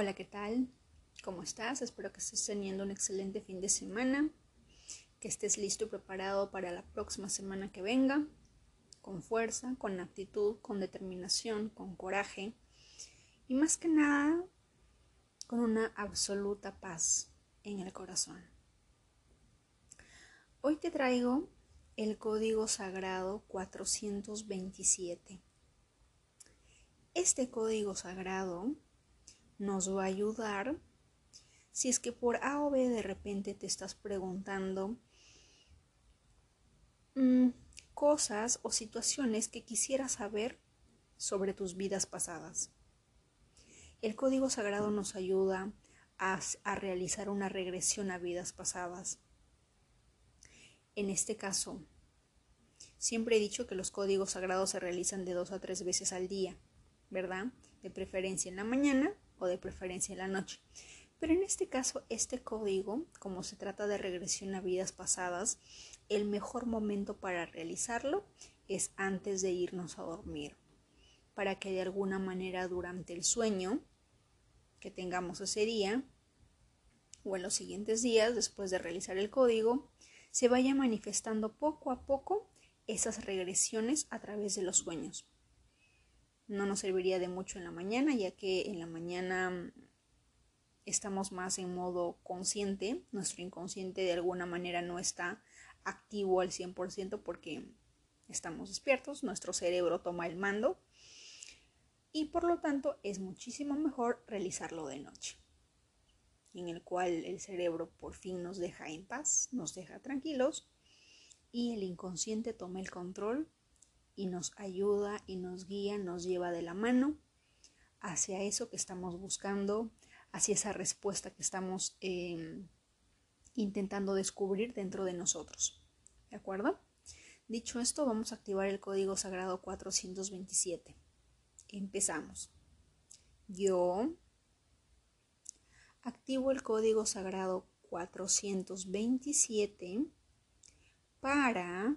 Hola, 0.00 0.14
¿qué 0.14 0.24
tal? 0.24 0.68
¿Cómo 1.24 1.42
estás? 1.42 1.82
Espero 1.82 2.12
que 2.12 2.20
estés 2.20 2.46
teniendo 2.46 2.84
un 2.84 2.92
excelente 2.92 3.40
fin 3.40 3.60
de 3.60 3.68
semana, 3.68 4.30
que 5.18 5.26
estés 5.26 5.58
listo 5.58 5.86
y 5.86 5.88
preparado 5.88 6.52
para 6.52 6.70
la 6.70 6.84
próxima 6.84 7.28
semana 7.28 7.72
que 7.72 7.82
venga, 7.82 8.24
con 9.00 9.24
fuerza, 9.24 9.74
con 9.76 9.98
actitud, 9.98 10.60
con 10.62 10.78
determinación, 10.78 11.68
con 11.68 11.96
coraje 11.96 12.54
y 13.48 13.54
más 13.54 13.76
que 13.76 13.88
nada 13.88 14.44
con 15.48 15.58
una 15.58 15.86
absoluta 15.96 16.78
paz 16.78 17.32
en 17.64 17.80
el 17.80 17.92
corazón. 17.92 18.40
Hoy 20.60 20.76
te 20.76 20.92
traigo 20.92 21.48
el 21.96 22.18
código 22.18 22.68
sagrado 22.68 23.42
427. 23.48 25.42
Este 27.14 27.50
código 27.50 27.96
sagrado 27.96 28.76
nos 29.58 29.94
va 29.94 30.04
a 30.04 30.06
ayudar 30.06 30.78
si 31.72 31.88
es 31.88 32.00
que 32.00 32.12
por 32.12 32.36
A 32.44 32.60
o 32.60 32.70
B 32.70 32.88
de 32.88 33.02
repente 33.02 33.54
te 33.54 33.66
estás 33.66 33.94
preguntando 33.94 34.96
mm, 37.14 37.50
cosas 37.94 38.60
o 38.62 38.72
situaciones 38.72 39.48
que 39.48 39.64
quisieras 39.64 40.12
saber 40.12 40.58
sobre 41.16 41.54
tus 41.54 41.76
vidas 41.76 42.06
pasadas. 42.06 42.72
El 44.02 44.14
código 44.14 44.50
sagrado 44.50 44.90
nos 44.90 45.16
ayuda 45.16 45.72
a, 46.18 46.40
a 46.64 46.74
realizar 46.74 47.28
una 47.28 47.48
regresión 47.48 48.10
a 48.10 48.18
vidas 48.18 48.52
pasadas. 48.52 49.20
En 50.94 51.10
este 51.10 51.36
caso, 51.36 51.84
siempre 52.98 53.36
he 53.36 53.40
dicho 53.40 53.66
que 53.66 53.74
los 53.74 53.90
códigos 53.90 54.30
sagrados 54.30 54.70
se 54.70 54.80
realizan 54.80 55.24
de 55.24 55.34
dos 55.34 55.52
a 55.52 55.60
tres 55.60 55.84
veces 55.84 56.12
al 56.12 56.28
día, 56.28 56.56
¿verdad? 57.10 57.52
De 57.82 57.90
preferencia 57.90 58.48
en 58.48 58.56
la 58.56 58.64
mañana 58.64 59.14
o 59.38 59.46
de 59.46 59.58
preferencia 59.58 60.12
en 60.12 60.18
la 60.18 60.28
noche. 60.28 60.60
Pero 61.18 61.32
en 61.32 61.42
este 61.42 61.68
caso, 61.68 62.04
este 62.08 62.40
código, 62.40 63.06
como 63.18 63.42
se 63.42 63.56
trata 63.56 63.86
de 63.86 63.98
regresión 63.98 64.54
a 64.54 64.60
vidas 64.60 64.92
pasadas, 64.92 65.58
el 66.08 66.24
mejor 66.24 66.66
momento 66.66 67.16
para 67.16 67.46
realizarlo 67.46 68.24
es 68.68 68.92
antes 68.96 69.42
de 69.42 69.50
irnos 69.50 69.98
a 69.98 70.02
dormir, 70.02 70.56
para 71.34 71.58
que 71.58 71.72
de 71.72 71.82
alguna 71.82 72.18
manera 72.18 72.68
durante 72.68 73.14
el 73.14 73.24
sueño 73.24 73.80
que 74.78 74.90
tengamos 74.90 75.40
ese 75.40 75.64
día 75.64 76.04
o 77.24 77.36
en 77.36 77.42
los 77.42 77.54
siguientes 77.54 78.02
días 78.02 78.34
después 78.34 78.70
de 78.70 78.78
realizar 78.78 79.18
el 79.18 79.28
código, 79.28 79.90
se 80.30 80.48
vaya 80.48 80.74
manifestando 80.74 81.52
poco 81.52 81.90
a 81.90 82.06
poco 82.06 82.48
esas 82.86 83.24
regresiones 83.24 84.06
a 84.10 84.20
través 84.20 84.54
de 84.54 84.62
los 84.62 84.78
sueños 84.78 85.26
no 86.48 86.64
nos 86.66 86.80
serviría 86.80 87.18
de 87.18 87.28
mucho 87.28 87.58
en 87.58 87.64
la 87.64 87.70
mañana, 87.70 88.14
ya 88.14 88.30
que 88.32 88.62
en 88.62 88.78
la 88.78 88.86
mañana 88.86 89.50
mm, 89.50 89.72
estamos 90.86 91.30
más 91.30 91.58
en 91.58 91.74
modo 91.74 92.18
consciente, 92.22 93.04
nuestro 93.12 93.42
inconsciente 93.42 94.00
de 94.00 94.14
alguna 94.14 94.46
manera 94.46 94.82
no 94.82 94.98
está 94.98 95.42
activo 95.84 96.40
al 96.40 96.50
100% 96.50 97.22
porque 97.22 97.68
estamos 98.28 98.70
despiertos, 98.70 99.22
nuestro 99.22 99.52
cerebro 99.52 100.00
toma 100.00 100.26
el 100.26 100.36
mando 100.36 100.80
y 102.12 102.26
por 102.26 102.44
lo 102.44 102.58
tanto 102.60 102.98
es 103.02 103.18
muchísimo 103.18 103.74
mejor 103.74 104.24
realizarlo 104.26 104.86
de 104.86 104.98
noche, 104.98 105.36
en 106.54 106.68
el 106.68 106.82
cual 106.82 107.24
el 107.26 107.40
cerebro 107.40 107.90
por 107.90 108.14
fin 108.14 108.42
nos 108.42 108.56
deja 108.56 108.88
en 108.88 109.06
paz, 109.06 109.48
nos 109.52 109.74
deja 109.74 110.00
tranquilos 110.00 110.70
y 111.52 111.74
el 111.74 111.82
inconsciente 111.82 112.54
toma 112.54 112.80
el 112.80 112.90
control 112.90 113.50
y 114.18 114.26
nos 114.26 114.52
ayuda 114.56 115.22
y 115.28 115.36
nos 115.36 115.68
guía, 115.68 115.96
nos 115.96 116.24
lleva 116.24 116.50
de 116.50 116.60
la 116.60 116.74
mano 116.74 117.16
hacia 118.00 118.42
eso 118.42 118.68
que 118.68 118.74
estamos 118.74 119.16
buscando, 119.16 119.92
hacia 120.32 120.54
esa 120.54 120.72
respuesta 120.72 121.32
que 121.32 121.42
estamos 121.42 121.96
em, 122.00 122.66
intentando 123.54 124.14
descubrir 124.14 124.74
dentro 124.74 125.04
de 125.04 125.12
nosotros. 125.12 125.80
¿De 126.30 126.36
acuerdo? 126.36 126.80
Dicho 127.46 127.78
esto, 127.78 128.06
vamos 128.06 128.32
a 128.32 128.34
activar 128.34 128.66
el 128.66 128.80
código 128.80 129.16
sagrado 129.16 129.62
427. 129.62 130.96
Empezamos. 131.68 132.50
Yo 133.46 134.16
activo 136.02 136.50
el 136.50 136.64
código 136.64 137.06
sagrado 137.06 137.68
427 137.88 140.06
para 141.20 141.96